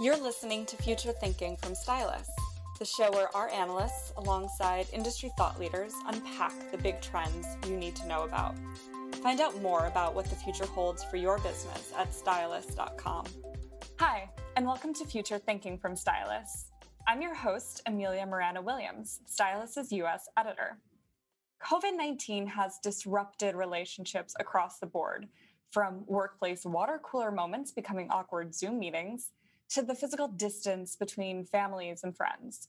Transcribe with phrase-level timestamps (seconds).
[0.00, 2.28] You're listening to Future Thinking from Stylus,
[2.78, 7.96] the show where our analysts, alongside industry thought leaders, unpack the big trends you need
[7.96, 8.54] to know about.
[9.16, 13.26] Find out more about what the future holds for your business at stylus.com.
[13.98, 16.66] Hi, and welcome to Future Thinking from Stylus.
[17.08, 20.78] I'm your host, Amelia Miranda Williams, Stylus's US editor.
[21.64, 25.28] COVID 19 has disrupted relationships across the board,
[25.72, 29.30] from workplace water cooler moments becoming awkward Zoom meetings
[29.70, 32.68] to the physical distance between families and friends.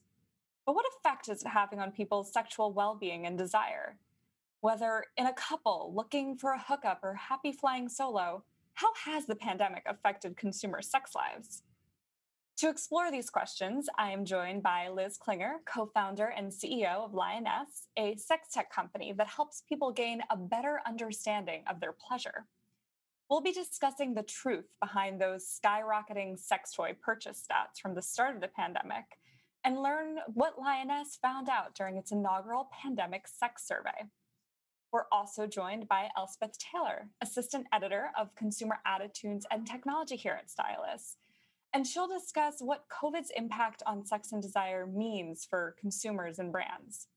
[0.64, 3.98] But what effect is it having on people's sexual well being and desire?
[4.60, 9.36] Whether in a couple looking for a hookup or happy flying solo, how has the
[9.36, 11.62] pandemic affected consumer sex lives?
[12.58, 17.12] To explore these questions, I am joined by Liz Klinger, co founder and CEO of
[17.12, 22.46] Lioness, a sex tech company that helps people gain a better understanding of their pleasure.
[23.34, 28.36] We'll be discussing the truth behind those skyrocketing sex toy purchase stats from the start
[28.36, 29.06] of the pandemic
[29.64, 34.04] and learn what Lioness found out during its inaugural pandemic sex survey.
[34.92, 40.48] We're also joined by Elspeth Taylor, assistant editor of consumer attitudes and technology here at
[40.48, 41.16] Stylus.
[41.72, 47.08] And she'll discuss what COVID's impact on sex and desire means for consumers and brands.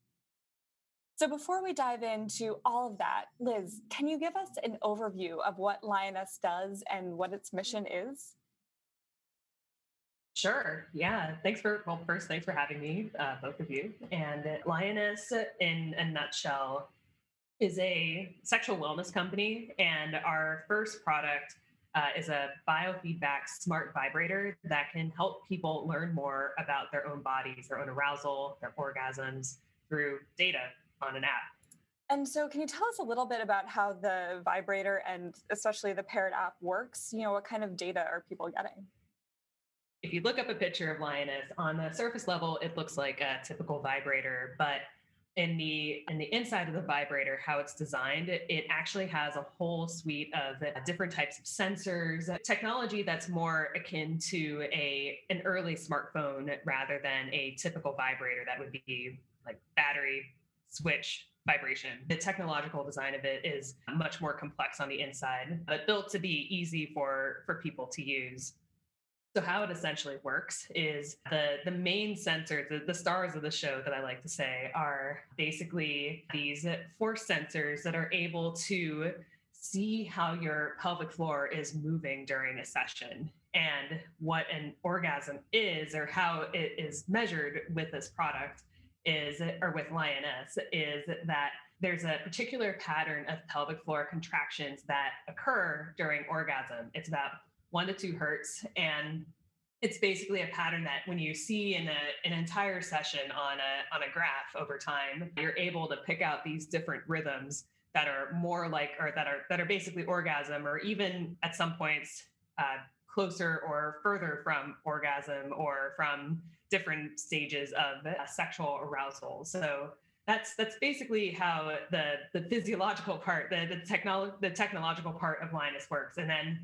[1.17, 5.39] So, before we dive into all of that, Liz, can you give us an overview
[5.43, 8.35] of what Lioness does and what its mission is?
[10.35, 10.85] Sure.
[10.93, 11.33] Yeah.
[11.41, 13.91] Thanks for, well, first, thanks for having me, uh, both of you.
[14.11, 16.89] And Lioness, in a nutshell,
[17.59, 19.71] is a sexual wellness company.
[19.79, 21.55] And our first product
[21.95, 27.23] uh, is a biofeedback smart vibrator that can help people learn more about their own
[27.23, 29.55] bodies, their own arousal, their orgasms
[29.89, 30.59] through data
[31.01, 31.57] on an app.
[32.09, 35.91] And so, can you tell us a little bit about how the vibrator and especially
[35.93, 37.09] the paired app works?
[37.11, 38.85] You know, what kind of data are people getting?
[40.03, 43.19] If you look up a picture of Lioness on the surface level, it looks like
[43.19, 44.81] a typical vibrator, but
[45.37, 49.35] in the in the inside of the vibrator how it's designed it, it actually has
[49.35, 55.19] a whole suite of uh, different types of sensors technology that's more akin to a
[55.29, 60.23] an early smartphone rather than a typical vibrator that would be like battery
[60.69, 61.91] switch vibration.
[62.09, 66.19] The technological design of it is much more complex on the inside, but built to
[66.19, 68.53] be easy for, for people to use.
[69.35, 73.51] So how it essentially works is the the main sensors, the, the, stars of the
[73.51, 76.65] show that I like to say are basically these
[76.97, 79.11] force sensors that are able to
[79.51, 85.93] see how your pelvic floor is moving during a session and what an orgasm is
[85.93, 88.63] or how it is measured with this product
[89.07, 95.11] is, or with lioness, is that there's a particular pattern of pelvic floor contractions that
[95.27, 96.91] occur during orgasm.
[96.93, 97.31] It's about
[97.69, 98.65] one to two hertz.
[98.75, 99.25] And
[99.81, 103.95] it's basically a pattern that when you see in a, an entire session on a,
[103.95, 108.33] on a graph over time, you're able to pick out these different rhythms that are
[108.33, 112.23] more like, or that are, that are basically orgasm, or even at some points,
[112.57, 119.45] uh, closer or further from orgasm or from different stages of uh, sexual arousal.
[119.45, 119.91] So
[120.27, 125.53] that's that's basically how the the physiological part, the the technolo- the technological part of
[125.53, 126.59] Lioness works, and then.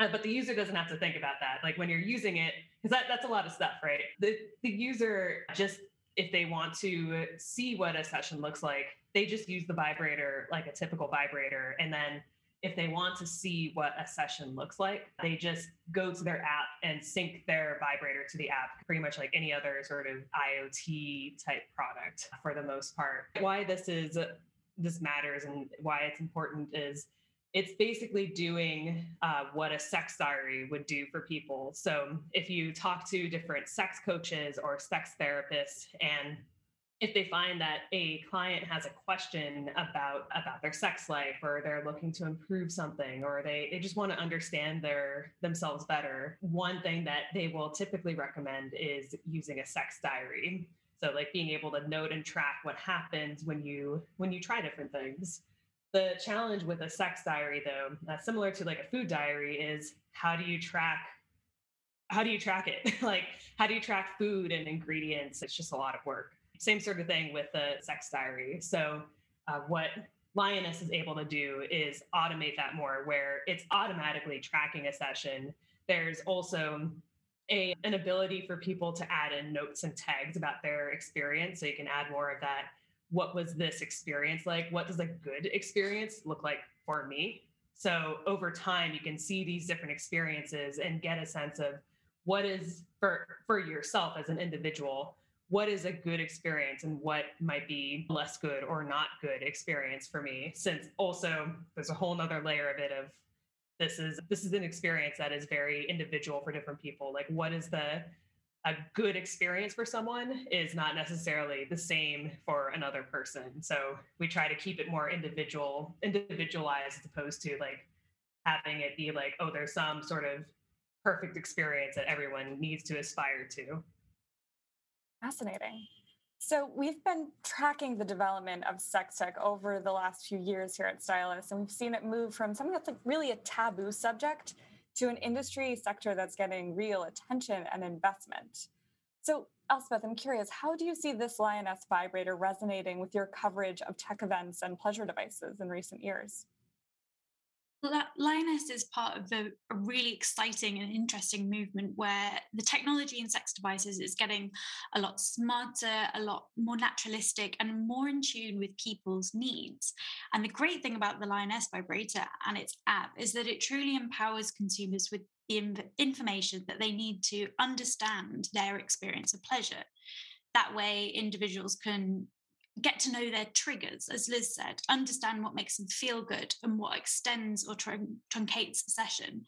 [0.00, 1.58] Uh, but the user doesn't have to think about that.
[1.64, 4.02] Like when you're using it, because that, that's a lot of stuff, right?
[4.20, 5.80] The the user just
[6.16, 10.46] if they want to see what a session looks like, they just use the vibrator
[10.52, 12.22] like a typical vibrator, and then
[12.62, 16.42] if they want to see what a session looks like, they just go to their
[16.42, 20.16] app and sync their vibrator to the app, pretty much like any other sort of
[20.34, 23.26] IoT type product for the most part.
[23.40, 24.18] Why this is
[24.76, 27.06] this matters and why it's important is
[27.54, 31.72] it's basically doing uh, what a sex diary would do for people.
[31.74, 36.36] So if you talk to different sex coaches or sex therapists and
[37.00, 41.60] if they find that a client has a question about about their sex life or
[41.62, 46.38] they're looking to improve something or they, they just want to understand their themselves better
[46.40, 50.66] one thing that they will typically recommend is using a sex diary.
[51.02, 54.60] So like being able to note and track what happens when you when you try
[54.60, 55.42] different things.
[55.92, 59.94] The challenge with a sex diary though uh, similar to like a food diary is
[60.10, 61.06] how do you track
[62.08, 62.94] how do you track it?
[63.02, 63.22] Like
[63.56, 65.42] how do you track food and ingredients?
[65.42, 68.60] It's just a lot of work same sort of thing with the sex diary.
[68.60, 69.02] So,
[69.46, 69.88] uh, what
[70.34, 75.54] Lioness is able to do is automate that more, where it's automatically tracking a session.
[75.88, 76.90] There's also
[77.50, 81.60] a, an ability for people to add in notes and tags about their experience.
[81.60, 82.66] So you can add more of that.
[83.10, 84.70] What was this experience like?
[84.70, 87.42] What does a good experience look like for me?
[87.74, 91.74] So over time, you can see these different experiences and get a sense of
[92.24, 95.16] what is for for yourself as an individual
[95.50, 100.06] what is a good experience and what might be less good or not good experience
[100.06, 103.10] for me since also there's a whole nother layer of it of
[103.78, 107.12] this is this is an experience that is very individual for different people.
[107.12, 108.02] Like what is the
[108.64, 113.62] a good experience for someone is not necessarily the same for another person.
[113.62, 117.86] So we try to keep it more individual individualized as opposed to like
[118.44, 120.44] having it be like oh there's some sort of
[121.04, 123.82] perfect experience that everyone needs to aspire to
[125.20, 125.86] fascinating
[126.40, 130.86] so we've been tracking the development of sex tech over the last few years here
[130.86, 134.54] at Stylus, and we've seen it move from something that's like really a taboo subject
[134.94, 138.68] to an industry sector that's getting real attention and investment.
[139.20, 143.82] So, Elspeth, I'm curious, how do you see this Lioness vibrator resonating with your coverage
[143.82, 146.46] of tech events and pleasure devices in recent years?
[147.82, 153.52] Lioness is part of a, really exciting and interesting movement where the technology in sex
[153.52, 154.50] devices is getting
[154.94, 159.94] a lot smarter, a lot more naturalistic, and more in tune with people's needs.
[160.34, 163.94] And the great thing about the Lioness vibrator and its app is that it truly
[163.94, 169.84] empowers consumers with the information that they need to understand their experience of pleasure.
[170.54, 172.26] That way, individuals can
[172.82, 176.78] get to know their triggers, as Liz said, understand what makes them feel good and
[176.78, 179.46] what extends or truncates a session.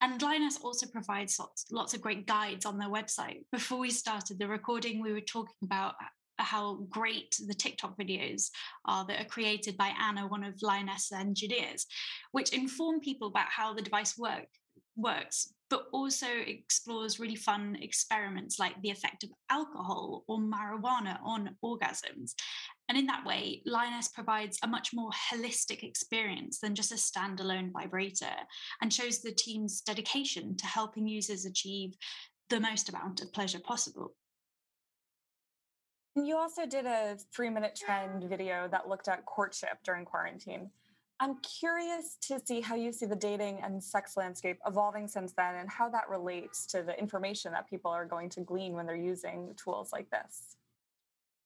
[0.00, 3.42] And Lioness also provides lots, lots of great guides on their website.
[3.50, 5.94] Before we started the recording, we were talking about
[6.40, 8.50] how great the TikTok videos
[8.84, 11.86] are that are created by Anna, one of Lioness engineers,
[12.30, 14.46] which inform people about how the device work,
[14.98, 21.56] works, but also explores really fun experiments like the effect of alcohol or marijuana on
[21.64, 22.32] orgasms.
[22.88, 27.70] And in that way, Lioness provides a much more holistic experience than just a standalone
[27.72, 28.34] vibrator
[28.82, 31.94] and shows the team's dedication to helping users achieve
[32.50, 34.14] the most amount of pleasure possible.
[36.16, 40.70] You also did a three minute trend video that looked at courtship during quarantine.
[41.20, 45.56] I'm curious to see how you see the dating and sex landscape evolving since then
[45.56, 48.94] and how that relates to the information that people are going to glean when they're
[48.94, 50.56] using tools like this.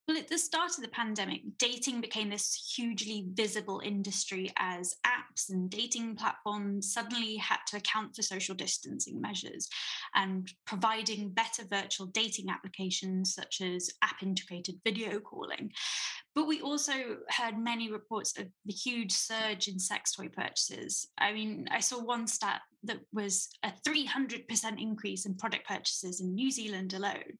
[0.08, 5.48] Well, at the start of the pandemic, dating became this hugely visible industry as apps
[5.48, 9.68] and dating platforms suddenly had to account for social distancing measures
[10.14, 15.70] and providing better virtual dating applications such as app integrated video calling.
[16.34, 16.93] But we also
[17.29, 21.06] heard many reports of the huge surge in sex toy purchases.
[21.19, 24.46] I mean, I saw one stat that was a 300%
[24.81, 27.38] increase in product purchases in New Zealand alone.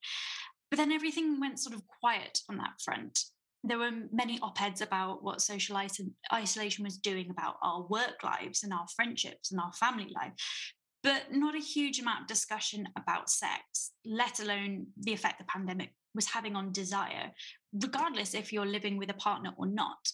[0.71, 3.19] But then everything went sort of quiet on that front.
[3.65, 5.77] There were many op eds about what social
[6.33, 10.33] isolation was doing about our work lives and our friendships and our family life,
[11.03, 15.95] but not a huge amount of discussion about sex, let alone the effect the pandemic
[16.15, 17.31] was having on desire,
[17.73, 20.13] regardless if you're living with a partner or not.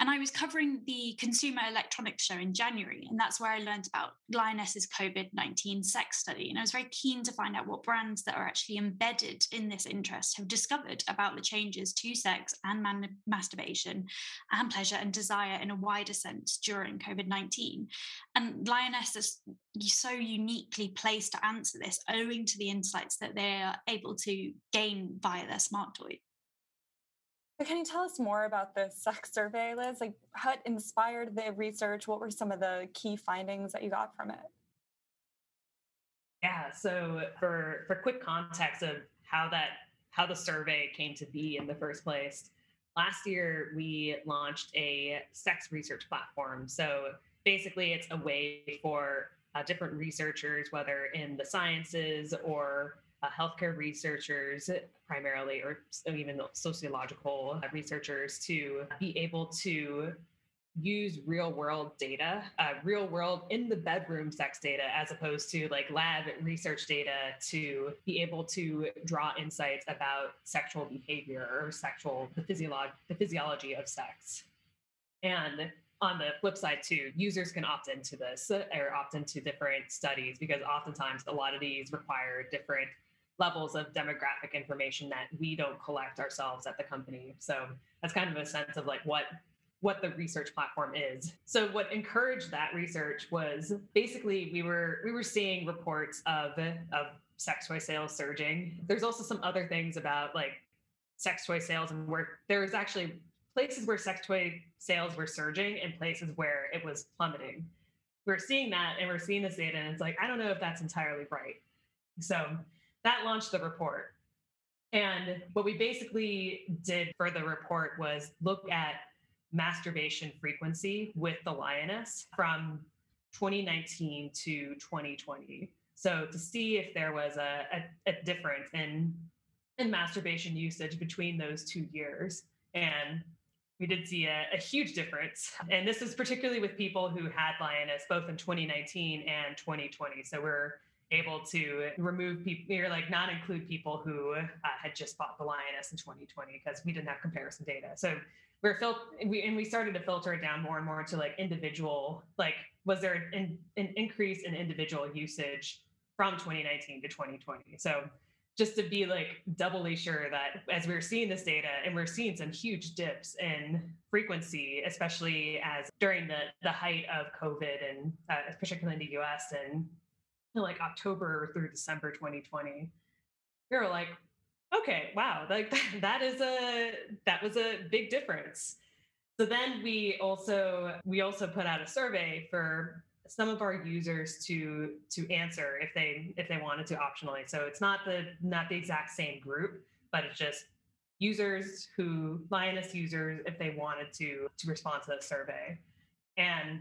[0.00, 3.88] And I was covering the Consumer Electronics Show in January, and that's where I learned
[3.88, 6.50] about Lioness's COVID 19 sex study.
[6.50, 9.68] And I was very keen to find out what brands that are actually embedded in
[9.68, 14.06] this interest have discovered about the changes to sex and man- masturbation
[14.52, 17.88] and pleasure and desire in a wider sense during COVID 19.
[18.36, 19.40] And Lioness is
[19.80, 24.52] so uniquely placed to answer this owing to the insights that they are able to
[24.72, 26.20] gain via their smart toy.
[27.64, 30.00] Can you tell us more about the sex survey, Liz?
[30.00, 32.06] Like, what inspired the research?
[32.06, 34.38] What were some of the key findings that you got from it?
[36.42, 36.70] Yeah.
[36.70, 39.70] So, for for quick context of how that
[40.10, 42.50] how the survey came to be in the first place,
[42.96, 46.68] last year we launched a sex research platform.
[46.68, 47.12] So
[47.44, 53.76] basically, it's a way for uh, different researchers, whether in the sciences or uh, healthcare
[53.76, 54.70] researchers
[55.06, 60.12] primarily, or even sociological researchers, to be able to
[60.80, 65.68] use real world data, uh, real world in the bedroom sex data, as opposed to
[65.70, 72.28] like lab research data to be able to draw insights about sexual behavior or sexual,
[72.36, 74.44] the, physiolog- the physiology of sex.
[75.22, 75.70] And
[76.00, 80.36] on the flip side too users can opt into this or opt into different studies
[80.38, 82.88] because oftentimes a lot of these require different
[83.38, 87.36] levels of demographic information that we don't collect ourselves at the company.
[87.38, 87.66] So
[88.02, 89.24] that's kind of a sense of like what
[89.80, 91.34] what the research platform is.
[91.44, 97.06] So what encouraged that research was basically we were we were seeing reports of of
[97.36, 98.76] sex toy sales surging.
[98.86, 100.62] There's also some other things about like
[101.16, 103.20] sex toy sales and where there was actually
[103.54, 107.64] places where sex toy sales were surging and places where it was plummeting.
[108.26, 110.60] We're seeing that and we're seeing this data, and it's like, I don't know if
[110.60, 111.56] that's entirely right.
[112.20, 112.56] So
[113.08, 114.12] that launched the report.
[114.92, 118.96] And what we basically did for the report was look at
[119.50, 122.80] masturbation frequency with the lioness from
[123.32, 125.70] 2019 to 2020.
[125.94, 129.14] So to see if there was a, a, a difference in
[129.78, 132.42] in masturbation usage between those two years.
[132.74, 133.22] And
[133.78, 135.52] we did see a, a, huge difference.
[135.70, 140.24] And this is particularly with people who had lioness both in 2019 and 2020.
[140.24, 140.74] So we're
[141.10, 144.42] able to remove people or like not include people who uh,
[144.82, 147.88] had just bought the lioness in 2020 because we didn't have comparison data.
[147.96, 148.14] So
[148.62, 151.34] we're fil- we, and we started to filter it down more and more to like
[151.38, 155.82] individual like was there an, an increase in individual usage
[156.16, 158.02] from 2019 to 2020 so
[158.56, 162.36] just to be like doubly sure that as we're seeing this data and we're seeing
[162.36, 168.52] some huge dips in frequency especially as during the the height of covid and uh,
[168.58, 169.86] particularly in the us and
[170.62, 172.90] like October through December 2020.
[173.70, 174.08] We were like,
[174.74, 176.92] okay, wow, like that is a
[177.26, 178.76] that was a big difference.
[179.38, 184.38] So then we also we also put out a survey for some of our users
[184.46, 187.48] to to answer if they if they wanted to optionally.
[187.48, 190.64] So it's not the not the exact same group, but it's just
[191.18, 195.78] users who Lioness users if they wanted to to respond to the survey.
[196.36, 196.80] And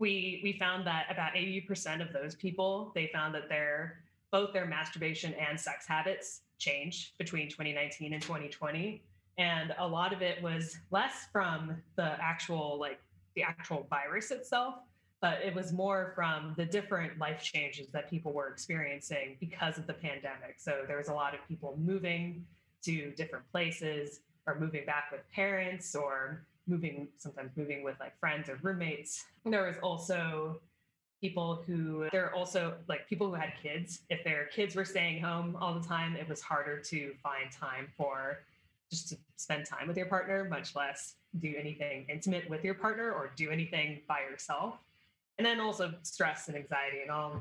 [0.00, 4.00] we we found that about 80% of those people they found that their
[4.32, 9.02] both their masturbation and sex habits changed between 2019 and 2020
[9.38, 13.00] and a lot of it was less from the actual like
[13.36, 14.74] the actual virus itself
[15.20, 19.86] but it was more from the different life changes that people were experiencing because of
[19.86, 20.54] the pandemic.
[20.56, 22.46] So there was a lot of people moving
[22.84, 28.48] to different places or moving back with parents or moving sometimes moving with like friends
[28.48, 29.24] or roommates.
[29.44, 30.60] There was also
[31.20, 34.00] people who there are also like people who had kids.
[34.08, 37.88] If their kids were staying home all the time it was harder to find time
[37.96, 38.40] for
[38.90, 43.12] just to spend time with your partner much less do anything intimate with your partner
[43.12, 44.78] or do anything by yourself.
[45.38, 47.40] And then also stress and anxiety and all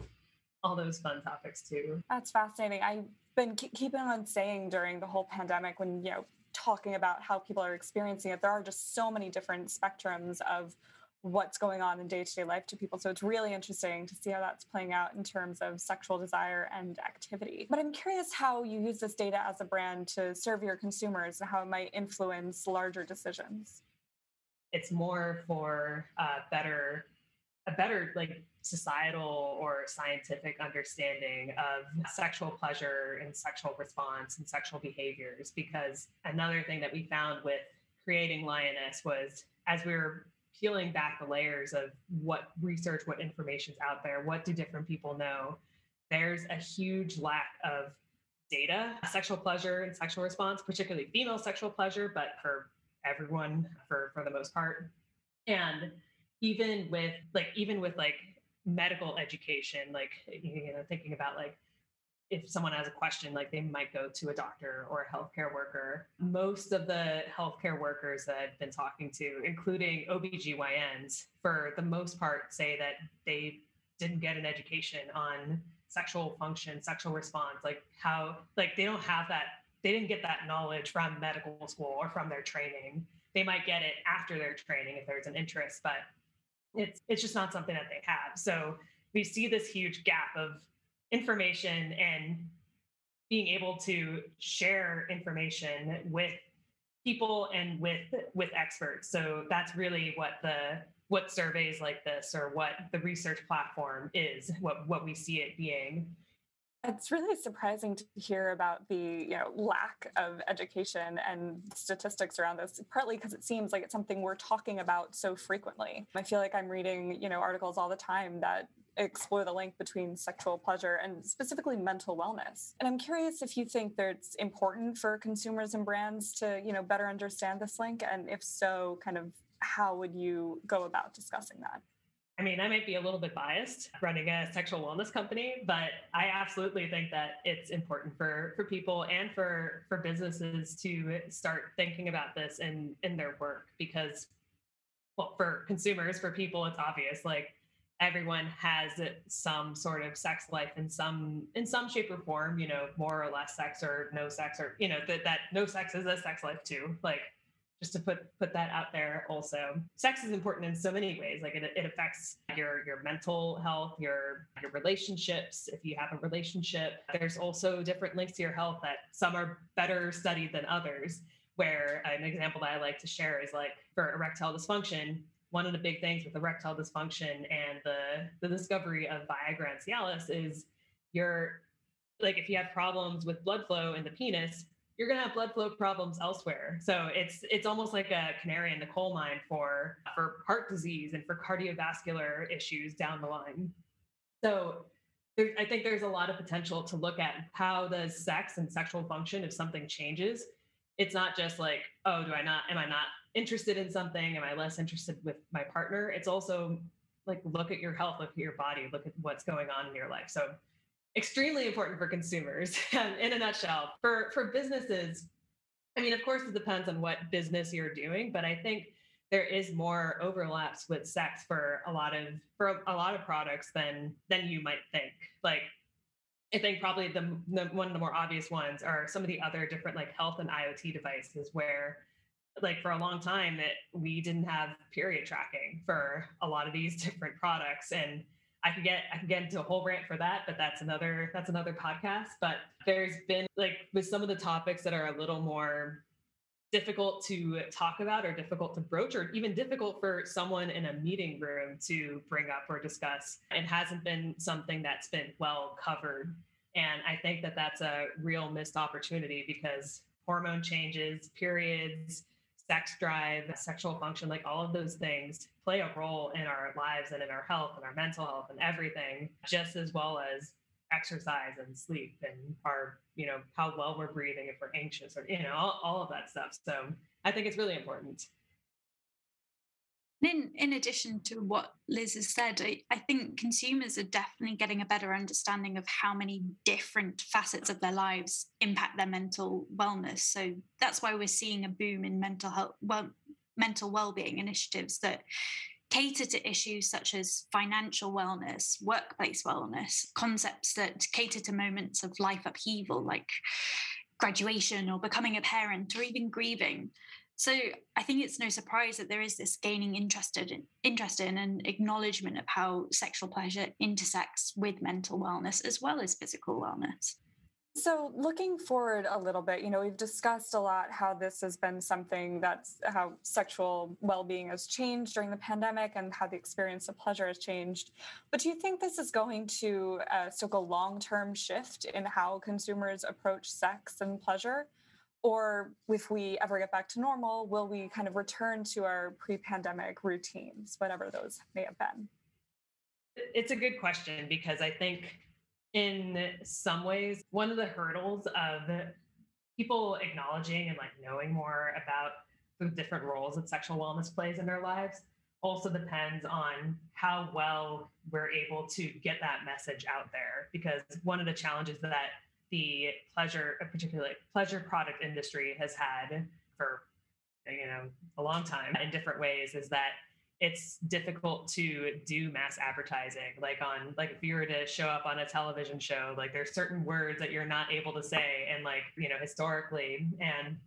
[0.64, 2.04] all those fun topics too.
[2.10, 2.82] That's fascinating.
[2.84, 7.40] I've been keeping on saying during the whole pandemic when you know talking about how
[7.40, 10.76] people are experiencing it, there are just so many different spectrums of
[11.22, 12.98] what's going on in day-to-day life to people.
[12.98, 16.70] So it's really interesting to see how that's playing out in terms of sexual desire
[16.74, 17.68] and activity.
[17.70, 21.42] But i'm curious how you use this data as a brand to serve your consumers
[21.42, 23.84] and how it might influence larger decisions.
[24.72, 27.06] It's more for uh, better
[27.72, 34.80] a better like societal or scientific understanding of sexual pleasure and sexual response and sexual
[34.80, 37.62] behaviors because another thing that we found with
[38.04, 40.26] creating lioness was as we were
[40.60, 45.18] peeling back the layers of what research what information's out there what do different people
[45.18, 45.58] know
[46.12, 47.92] there's a huge lack of
[48.52, 52.70] data sexual pleasure and sexual response particularly female sexual pleasure but for
[53.06, 54.90] everyone for for the most part.
[55.48, 55.92] And
[56.42, 58.16] even with like even with like
[58.66, 61.58] medical education like you know thinking about like
[62.30, 65.52] if someone has a question like they might go to a doctor or a healthcare
[65.54, 66.08] worker.
[66.20, 72.20] Most of the healthcare workers that i've been talking to including obgyns for the most
[72.20, 72.94] part say that
[73.26, 73.60] they
[73.98, 79.28] didn't get an education on sexual function sexual response like how like they don't have
[79.28, 79.46] that
[79.84, 83.06] they didn't get that knowledge from medical school or from their training.
[83.34, 85.94] They might get it after their training if there's an interest but
[86.76, 88.38] it's it's just not something that they have.
[88.38, 88.76] So
[89.14, 90.52] we see this huge gap of
[91.12, 92.38] information and
[93.30, 96.34] being able to share information with
[97.04, 98.02] people and with
[98.34, 99.10] with experts.
[99.10, 104.52] So that's really what the what surveys like this or what the research platform is,
[104.62, 106.08] what what we see it being.
[106.86, 112.58] It's really surprising to hear about the you know lack of education and statistics around
[112.58, 112.80] this.
[112.92, 116.08] Partly because it seems like it's something we're talking about so frequently.
[116.16, 119.78] I feel like I'm reading you know articles all the time that explore the link
[119.78, 122.74] between sexual pleasure and specifically mental wellness.
[122.80, 126.72] And I'm curious if you think that it's important for consumers and brands to you
[126.72, 131.14] know better understand this link, and if so, kind of how would you go about
[131.14, 131.82] discussing that?
[132.40, 135.90] I mean, I might be a little bit biased running a sexual wellness company, but
[136.14, 141.74] I absolutely think that it's important for for people and for for businesses to start
[141.76, 144.28] thinking about this in in their work because
[145.18, 147.54] well, for consumers, for people, it's obvious like
[148.00, 148.92] everyone has
[149.28, 153.22] some sort of sex life in some in some shape or form, you know, more
[153.22, 156.16] or less sex or no sex or you know that that no sex is a
[156.16, 156.96] sex life too.
[157.04, 157.20] Like
[157.82, 159.80] just to put put that out there also.
[159.96, 163.96] Sex is important in so many ways like it, it affects your your mental health
[164.00, 167.04] your your relationships if you have a relationship.
[167.18, 171.22] There's also different links to your health that some are better studied than others
[171.60, 175.20] where an example that i like to share is like for erectile dysfunction
[175.52, 179.80] one of the big things with erectile dysfunction and the the discovery of viagra and
[179.86, 180.68] cialis is
[181.12, 181.62] your
[182.22, 184.66] like if you have problems with blood flow in the penis
[185.00, 186.78] you're going to have blood flow problems elsewhere.
[186.82, 191.14] So it's it's almost like a canary in the coal mine for for heart disease
[191.14, 193.72] and for cardiovascular issues down the line.
[194.44, 194.86] So
[195.38, 198.70] there, I think there's a lot of potential to look at how does sex and
[198.70, 200.44] sexual function if something changes.
[200.98, 204.36] It's not just like, oh, do I not am I not interested in something?
[204.36, 206.10] Am I less interested with my partner?
[206.10, 206.78] It's also
[207.26, 209.96] like look at your health, look at your body, look at what's going on in
[209.96, 210.26] your life.
[210.28, 210.50] So
[211.16, 213.94] extremely important for consumers um, in a nutshell.
[214.02, 215.28] For for businesses,
[215.98, 218.88] I mean, of course, it depends on what business you're doing, but I think
[219.32, 223.72] there is more overlaps with sex for a lot of for a lot of products
[223.74, 225.12] than than you might think.
[225.44, 225.64] Like
[226.54, 229.40] I think probably the, the one of the more obvious ones are some of the
[229.42, 231.98] other different like health and IoT devices where
[232.62, 236.74] like for a long time that we didn't have period tracking for a lot of
[236.74, 238.24] these different products and
[238.64, 241.32] I could get I could get into a whole rant for that, but that's another
[241.34, 242.28] that's another podcast.
[242.42, 246.04] But there's been like with some of the topics that are a little more
[246.72, 250.94] difficult to talk about or difficult to broach or even difficult for someone in a
[250.94, 256.36] meeting room to bring up or discuss it hasn't been something that's been well covered
[256.76, 262.24] and i think that that's a real missed opportunity because hormone changes periods
[262.70, 267.12] sex drive, sexual function, like all of those things play a role in our lives
[267.12, 270.52] and in our health and our mental health and everything, just as well as
[270.94, 275.26] exercise and sleep and our, you know, how well we're breathing if we're anxious or,
[275.28, 276.58] you know, all, all of that stuff.
[276.64, 276.86] So
[277.26, 278.28] I think it's really important.
[280.22, 284.82] In, in addition to what Liz has said, I, I, think consumers are definitely getting
[284.82, 290.20] a better understanding of how many different facets of their lives impact their mental wellness.
[290.20, 293.10] So that's why we're seeing a boom in mental health, well,
[293.56, 295.22] mental well-being initiatives that
[295.90, 302.20] cater to issues such as financial wellness, workplace wellness, concepts that cater to moments of
[302.20, 303.30] life upheaval like
[304.20, 306.92] graduation or becoming a parent or even grieving.
[307.40, 307.58] So
[307.96, 311.66] I think it's no surprise that there is this gaining interested in, interest in and
[311.66, 317.16] acknowledgement of how sexual pleasure intersects with mental wellness as well as physical wellness.
[317.78, 321.56] So, looking forward a little bit, you know, we've discussed a lot how this has
[321.56, 326.36] been something that's how sexual well being has changed during the pandemic and how the
[326.36, 327.92] experience of pleasure has changed.
[328.32, 332.04] But do you think this is going to uh, stoke a long term shift in
[332.04, 334.68] how consumers approach sex and pleasure?
[335.22, 339.16] Or if we ever get back to normal, will we kind of return to our
[339.20, 342.08] pre pandemic routines, whatever those may have been?
[343.34, 345.16] It's a good question because I think
[345.74, 348.62] in some ways, one of the hurdles of
[349.58, 352.12] people acknowledging and like knowing more about
[352.60, 355.02] the different roles that sexual wellness plays in their lives
[355.42, 360.50] also depends on how well we're able to get that message out there.
[360.52, 362.10] Because one of the challenges that
[362.52, 366.84] the pleasure, particularly pleasure product industry has had for
[367.48, 367.82] you know
[368.18, 369.92] a long time in different ways is that
[370.42, 373.34] it's difficult to do mass advertising.
[373.42, 376.54] Like on like if you were to show up on a television show like there's
[376.54, 380.08] certain words that you're not able to say and like you know historically.
[380.20, 380.58] And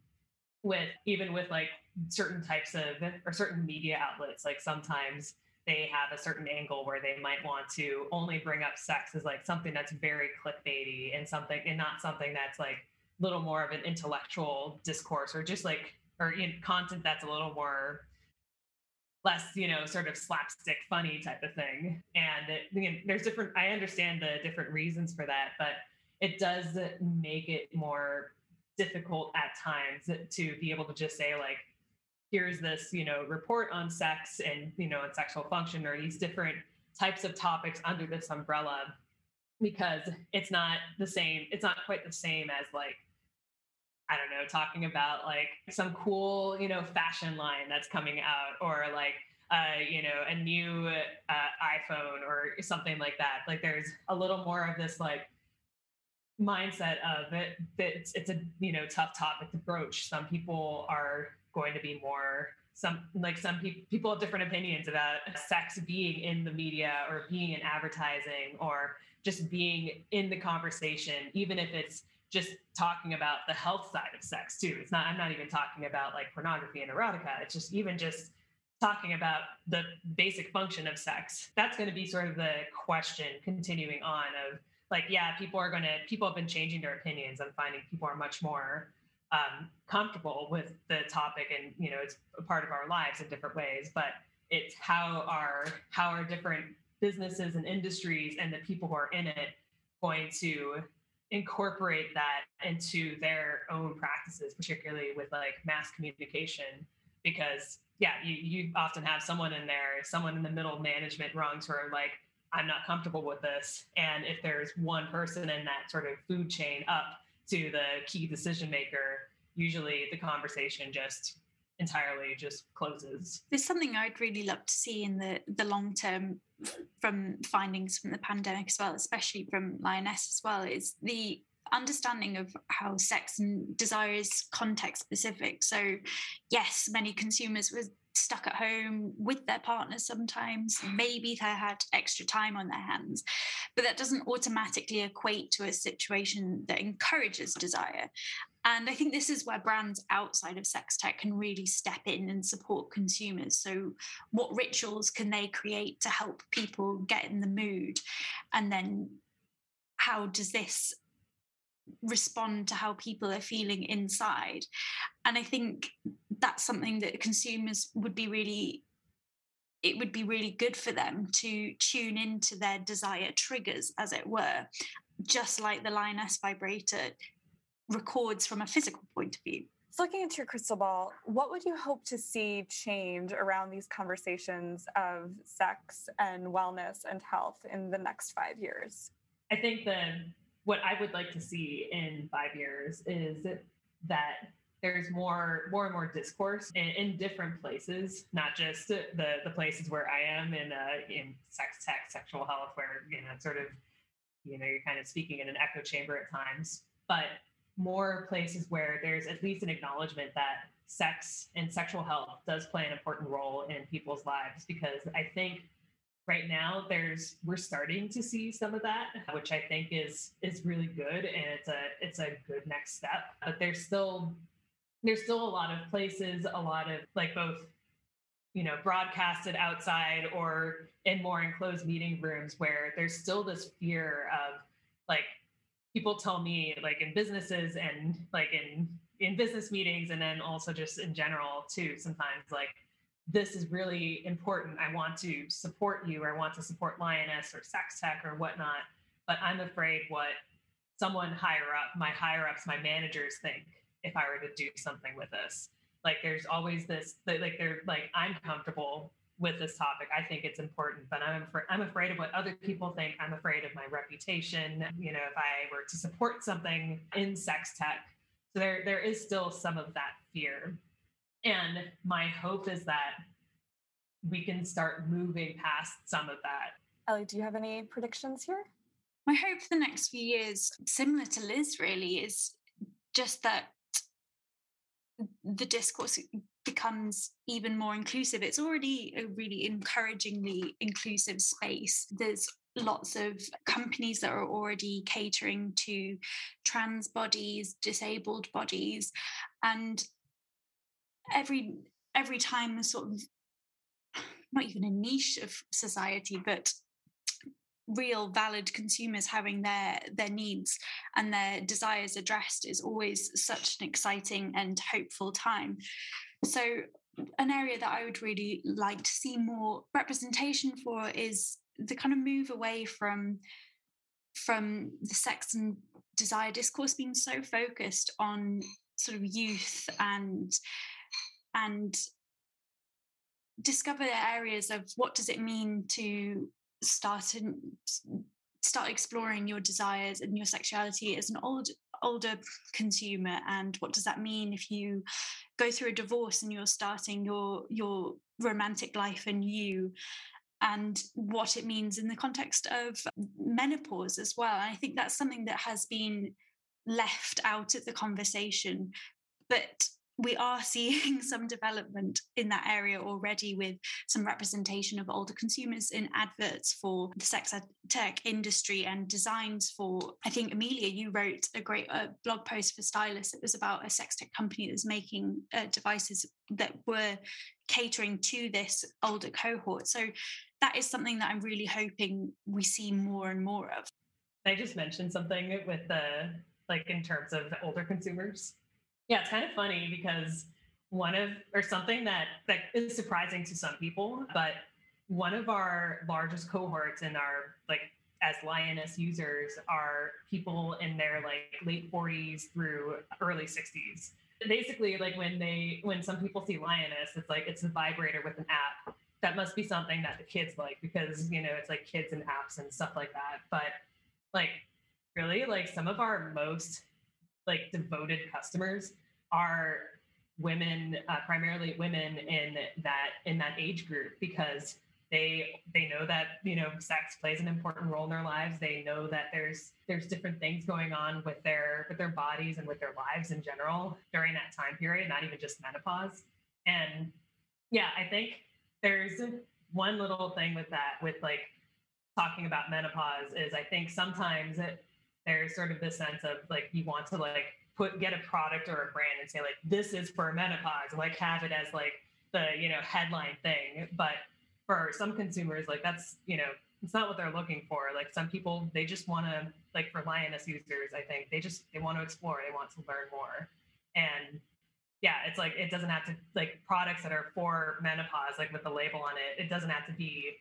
[0.62, 1.68] with even with like
[2.08, 5.34] certain types of or certain media outlets like sometimes
[5.66, 9.24] they have a certain angle where they might want to only bring up sex as
[9.24, 12.86] like something that's very clickbaity and something and not something that's like
[13.20, 17.52] a little more of an intellectual discourse or just like or content that's a little
[17.54, 18.06] more
[19.24, 22.02] less you know sort of slapstick funny type of thing.
[22.16, 25.74] And it, you know, there's different i understand the different reasons for that but
[26.20, 28.32] it does make it more
[28.76, 31.58] difficult at times to be able to just say like
[32.32, 36.16] here's this you know report on sex and you know and sexual function or these
[36.16, 36.56] different
[36.98, 38.94] types of topics under this umbrella
[39.60, 42.96] because it's not the same it's not quite the same as like
[44.10, 48.56] i don't know talking about like some cool you know fashion line that's coming out
[48.60, 49.14] or like
[49.52, 51.32] uh, you know a new uh,
[51.90, 53.40] iphone or something like that.
[53.46, 55.28] Like there's a little more of this like
[56.40, 60.08] mindset of it that it's, it's a you know tough topic to broach.
[60.08, 64.88] Some people are going to be more some like some pe- people have different opinions
[64.88, 70.36] about sex being in the media or being in advertising or just being in the
[70.36, 74.78] conversation even if it's just talking about the health side of sex too.
[74.80, 77.42] It's not, I'm not even talking about like pornography and erotica.
[77.42, 78.30] It's just even just
[78.80, 79.82] talking about the
[80.16, 81.50] basic function of sex.
[81.56, 84.58] That's going to be sort of the question continuing on of
[84.90, 87.40] like, yeah, people are going to, people have been changing their opinions.
[87.40, 88.88] I'm finding people are much more
[89.32, 93.28] um, comfortable with the topic and, you know, it's a part of our lives in
[93.28, 94.12] different ways, but
[94.50, 96.66] it's how are, how are different
[97.00, 99.48] businesses and industries and the people who are in it
[100.02, 100.82] going to
[101.30, 106.86] incorporate that into their own practices, particularly with like mass communication,
[107.24, 111.66] because yeah, you, you often have someone in there, someone in the middle management rungs
[111.66, 112.10] who are like,
[112.52, 113.86] I'm not comfortable with this.
[113.96, 117.04] And if there's one person in that sort of food chain up
[117.52, 121.38] to the key decision maker, usually the conversation just
[121.78, 123.42] entirely just closes.
[123.50, 126.40] There's something I'd really love to see in the the long term
[127.00, 132.36] from findings from the pandemic as well, especially from Lioness as well, is the understanding
[132.36, 135.62] of how sex and desire is context specific.
[135.62, 135.96] So,
[136.50, 137.84] yes, many consumers were
[138.14, 140.78] stuck at home with their partners sometimes.
[140.94, 143.22] Maybe they had extra time on their hands,
[143.74, 148.10] but that doesn't automatically equate to a situation that encourages desire.
[148.64, 152.30] And I think this is where brands outside of sex tech can really step in
[152.30, 153.58] and support consumers.
[153.58, 153.92] So,
[154.30, 157.98] what rituals can they create to help people get in the mood?
[158.54, 159.10] And then,
[159.96, 160.94] how does this
[162.02, 164.64] respond to how people are feeling inside?
[165.24, 165.90] And I think
[166.42, 168.82] that's something that consumers would be really
[169.82, 174.24] it would be really good for them to tune into their desire triggers, as it
[174.24, 174.66] were,
[175.24, 177.10] just like the Lioness vibrator
[177.88, 179.64] records from a physical point of view.
[179.90, 183.86] So, looking into your crystal ball, what would you hope to see change around these
[183.86, 189.10] conversations of sex and wellness and health in the next five years?
[189.50, 190.14] I think that
[190.64, 193.44] what I would like to see in five years is
[194.06, 194.36] that
[194.82, 199.04] there's more more and more discourse in, in different places, not just the
[199.44, 203.30] the places where I am in uh, in sex tech, sexual health, where you know
[203.38, 203.66] sort of
[204.44, 207.26] you know you're kind of speaking in an echo chamber at times, but
[207.78, 212.84] more places where there's at least an acknowledgement that sex and sexual health does play
[212.84, 215.62] an important role in people's lives because I think
[216.28, 220.64] right now there's we're starting to see some of that which i think is is
[220.64, 224.32] really good and it's a it's a good next step but there's still
[225.02, 227.66] there's still a lot of places a lot of like both
[228.54, 234.28] you know broadcasted outside or in more enclosed meeting rooms where there's still this fear
[234.32, 234.60] of
[235.08, 235.24] like
[235.92, 238.88] people tell me like in businesses and like in
[239.20, 242.68] in business meetings and then also just in general too sometimes like
[243.28, 244.76] this is really important.
[244.80, 248.34] I want to support you or i want to support lioness or sex tech or
[248.34, 248.82] whatnot
[249.26, 250.28] but i'm afraid what
[250.98, 253.64] someone higher up my higher ups my managers think
[254.04, 255.70] if i were to do something with this
[256.04, 259.12] like there's always this like they're like i'm comfortable
[259.42, 260.08] with this topic.
[260.16, 263.16] I think it's important, but I'm afraid, I'm afraid of what other people think.
[263.20, 264.84] I'm afraid of my reputation.
[264.98, 268.06] You know, if I were to support something in sex tech,
[268.54, 270.78] so there there is still some of that fear.
[271.44, 273.14] And my hope is that
[274.30, 276.78] we can start moving past some of that.
[277.08, 278.62] Ellie, do you have any predictions here?
[279.26, 282.54] My hope for the next few years, similar to Liz, really, is
[283.12, 283.66] just that
[285.44, 286.18] the discourse
[286.64, 288.42] becomes even more inclusive.
[288.42, 292.06] It's already a really encouragingly inclusive space.
[292.10, 296.16] There's lots of companies that are already catering to
[296.64, 299.12] trans bodies, disabled bodies,
[299.62, 300.02] and
[301.34, 301.74] every
[302.14, 303.22] every time a sort of
[304.52, 306.72] not even a niche of society, but
[307.96, 310.78] real valid consumers having their their needs
[311.16, 315.78] and their desires addressed is always such an exciting and hopeful time.
[316.44, 316.62] So
[317.38, 322.12] an area that i would really like to see more representation for is the kind
[322.12, 323.38] of move away from
[324.34, 325.76] from the sex and
[326.16, 328.62] desire discourse being so focused on
[328.96, 330.52] sort of youth and
[331.54, 331.96] and
[333.60, 336.48] discover areas of what does it mean to
[336.82, 337.54] start and
[338.62, 341.68] start exploring your desires and your sexuality as an old
[342.02, 342.34] older
[342.72, 345.04] consumer and what does that mean if you
[345.56, 349.92] go through a divorce and you're starting your your romantic life anew
[350.60, 353.00] and what it means in the context of
[353.38, 354.54] menopause as well?
[354.54, 356.34] And i think that's something that has been
[356.86, 358.90] left out of the conversation
[359.48, 359.86] but
[360.18, 363.76] we are seeing some development in that area already with
[364.08, 367.54] some representation of older consumers in adverts for the sex
[367.88, 372.74] tech industry and designs for i think amelia you wrote a great uh, blog post
[372.74, 377.16] for stylus it was about a sex tech company that's making uh, devices that were
[377.68, 379.86] catering to this older cohort.
[379.86, 380.00] So
[380.60, 383.84] that is something that i'm really hoping we see more and more of.
[384.46, 386.30] I just mentioned something with the
[386.68, 388.54] like in terms of older consumers
[389.08, 390.46] yeah, it's kind of funny because
[390.90, 394.52] one of or something that that is surprising to some people, but
[395.08, 397.80] one of our largest cohorts in our like
[398.22, 404.10] as lioness users are people in their like late 40s through early 60s
[404.48, 408.38] basically like when they when some people see lioness it's like it's a vibrator with
[408.38, 408.94] an app.
[409.20, 412.22] That must be something that the kids like because you know it's like kids and
[412.22, 413.72] apps and stuff like that but
[414.34, 414.50] like
[415.14, 416.82] really like some of our most
[417.46, 418.92] like devoted customers
[419.32, 419.78] are
[420.38, 424.76] women, uh, primarily women in that in that age group, because
[425.10, 428.58] they they know that you know sex plays an important role in their lives.
[428.58, 432.66] They know that there's there's different things going on with their with their bodies and
[432.66, 436.22] with their lives in general during that time period, not even just menopause.
[436.66, 437.12] And
[437.70, 438.30] yeah, I think
[438.82, 439.20] there's
[439.72, 441.40] one little thing with that with like
[442.18, 444.84] talking about menopause is I think sometimes it,
[445.26, 448.68] there's sort of this sense of like you want to like put get a product
[448.68, 451.92] or a brand and say like this is for menopause, like have it as like
[452.32, 453.88] the you know headline thing.
[453.96, 454.14] But
[454.66, 456.50] for some consumers, like that's you know
[456.82, 457.88] it's not what they're looking for.
[457.94, 461.64] Like some people, they just want to like for lioness users, I think they just
[461.72, 463.48] they want to explore, they want to learn more,
[463.94, 464.40] and
[465.00, 468.62] yeah, it's like it doesn't have to like products that are for menopause, like with
[468.64, 469.42] the label on it.
[469.42, 470.36] It doesn't have to be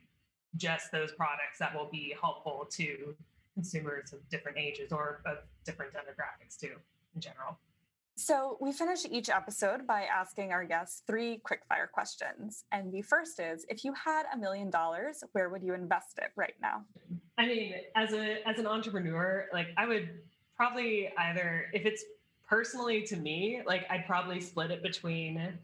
[0.58, 3.15] just those products that will be helpful to
[3.54, 6.76] consumers of different ages or of different demographics too
[7.16, 7.58] in general.
[8.18, 12.66] So, we finish each episode by asking our guests three quickfire questions.
[12.72, 16.32] And the first is if you had a million dollars, where would you invest it
[16.36, 16.84] right now?
[17.38, 20.10] I mean, as a as an entrepreneur, like I would
[20.56, 22.04] probably either if it's
[22.48, 25.58] personally to me, like I'd probably split it between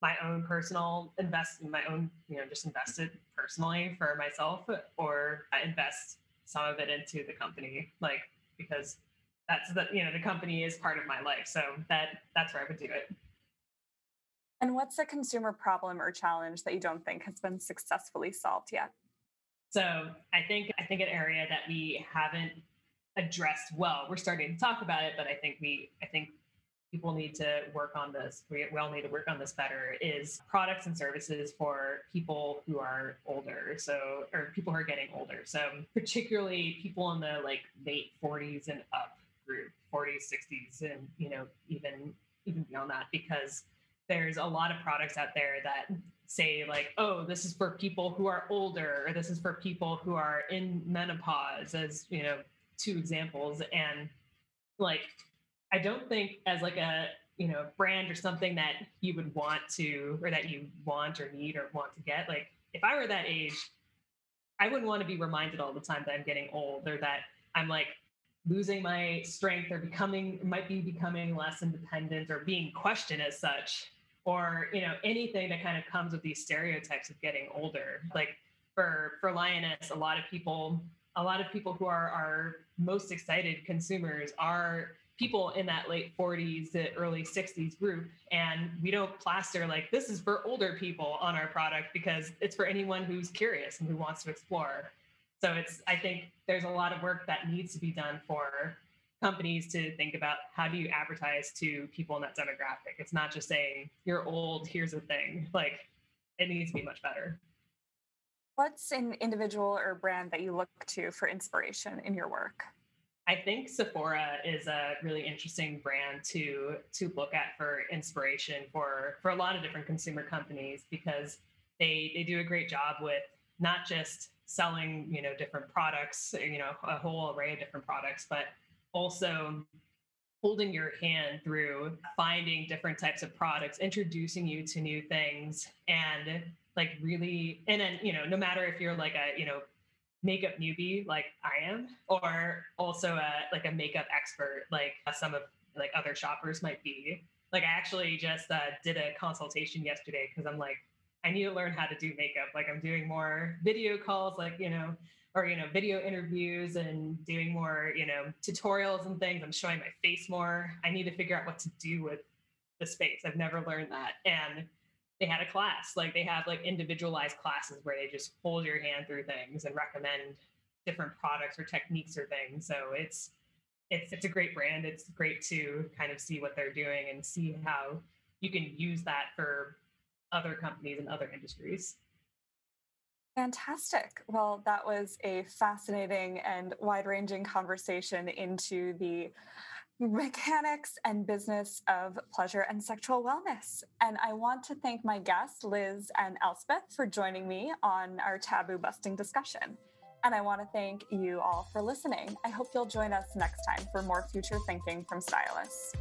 [0.00, 5.46] my own personal invest my own, you know, just invest it personally for myself or
[5.64, 7.92] invest some of it into the company.
[8.00, 8.20] Like
[8.56, 8.96] because
[9.48, 12.62] that's the you know the company is part of my life so that that's where
[12.62, 13.14] i would do it
[14.60, 18.68] and what's a consumer problem or challenge that you don't think has been successfully solved
[18.72, 18.92] yet
[19.70, 22.52] so i think i think an area that we haven't
[23.16, 26.28] addressed well we're starting to talk about it but i think we i think
[26.90, 29.96] people need to work on this we, we all need to work on this better
[30.00, 35.08] is products and services for people who are older so or people who are getting
[35.14, 35.40] older.
[35.44, 35.60] So
[35.94, 41.46] particularly people in the like late 40s and up group 40s 60s and you know
[41.68, 42.12] even
[42.44, 43.64] even beyond that because
[44.08, 45.86] there's a lot of products out there that
[46.26, 49.96] say like oh this is for people who are older or this is for people
[49.96, 52.38] who are in menopause as you know
[52.76, 54.08] two examples and
[54.78, 55.00] like
[55.72, 59.60] i don't think as like a you know brand or something that you would want
[59.70, 63.06] to or that you want or need or want to get like if i were
[63.06, 63.70] that age
[64.60, 67.20] i wouldn't want to be reminded all the time that i'm getting old or that
[67.54, 67.88] i'm like
[68.48, 73.92] losing my strength or becoming might be becoming less independent or being questioned as such
[74.28, 78.02] or you know anything that kind of comes with these stereotypes of getting older.
[78.14, 78.36] Like
[78.74, 80.84] for for lioness a lot of people
[81.16, 86.12] a lot of people who are our most excited consumers are people in that late
[86.16, 91.18] 40s to early 60s group and we don't plaster like this is for older people
[91.20, 94.90] on our product because it's for anyone who's curious and who wants to explore
[95.40, 98.76] so it's I think there's a lot of work that needs to be done for
[99.22, 102.98] companies to think about how do you advertise to people in that demographic.
[102.98, 105.48] It's not just saying you're old, here's a thing.
[105.54, 105.80] Like
[106.38, 107.38] it needs to be much better.
[108.56, 112.64] What's an individual or brand that you look to for inspiration in your work?
[113.28, 119.16] I think Sephora is a really interesting brand to to look at for inspiration for
[119.20, 121.36] for a lot of different consumer companies because
[121.78, 123.22] they they do a great job with
[123.60, 128.26] not just selling you know different products you know a whole array of different products
[128.30, 128.46] but
[128.92, 129.62] also
[130.40, 136.42] holding your hand through finding different types of products introducing you to new things and
[136.76, 139.60] like really and then you know no matter if you're like a you know
[140.28, 145.42] makeup newbie like i am or also a like a makeup expert like some of
[145.76, 150.46] like other shoppers might be like i actually just uh, did a consultation yesterday because
[150.46, 150.76] i'm like
[151.24, 152.48] I need to learn how to do makeup.
[152.54, 154.94] Like I'm doing more video calls, like, you know,
[155.34, 159.42] or, you know, video interviews and doing more, you know, tutorials and things.
[159.42, 160.72] I'm showing my face more.
[160.84, 162.20] I need to figure out what to do with
[162.80, 163.22] the space.
[163.24, 164.12] I've never learned that.
[164.24, 164.66] And
[165.20, 168.80] they had a class, like they have like individualized classes where they just hold your
[168.80, 170.36] hand through things and recommend
[170.86, 172.66] different products or techniques or things.
[172.66, 173.30] So it's
[173.90, 174.84] it's it's a great brand.
[174.84, 177.98] It's great to kind of see what they're doing and see how
[178.40, 179.78] you can use that for
[180.30, 181.96] other companies and other industries.
[183.34, 184.22] Fantastic.
[184.26, 189.30] Well, that was a fascinating and wide ranging conversation into the
[190.00, 193.82] mechanics and business of pleasure and sexual wellness.
[194.00, 198.38] And I want to thank my guests, Liz and Elspeth, for joining me on our
[198.38, 199.76] taboo busting discussion.
[200.24, 202.36] And I want to thank you all for listening.
[202.44, 205.92] I hope you'll join us next time for more future thinking from Stylus.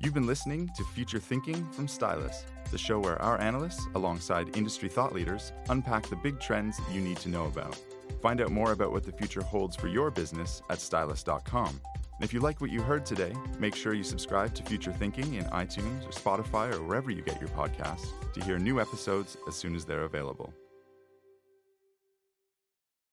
[0.00, 4.88] You've been listening to Future Thinking from Stylus, the show where our analysts, alongside industry
[4.88, 7.80] thought leaders, unpack the big trends you need to know about.
[8.20, 11.80] Find out more about what the future holds for your business at stylus.com.
[12.16, 15.34] And if you like what you heard today, make sure you subscribe to Future Thinking
[15.34, 19.56] in iTunes or Spotify or wherever you get your podcasts to hear new episodes as
[19.56, 20.52] soon as they're available.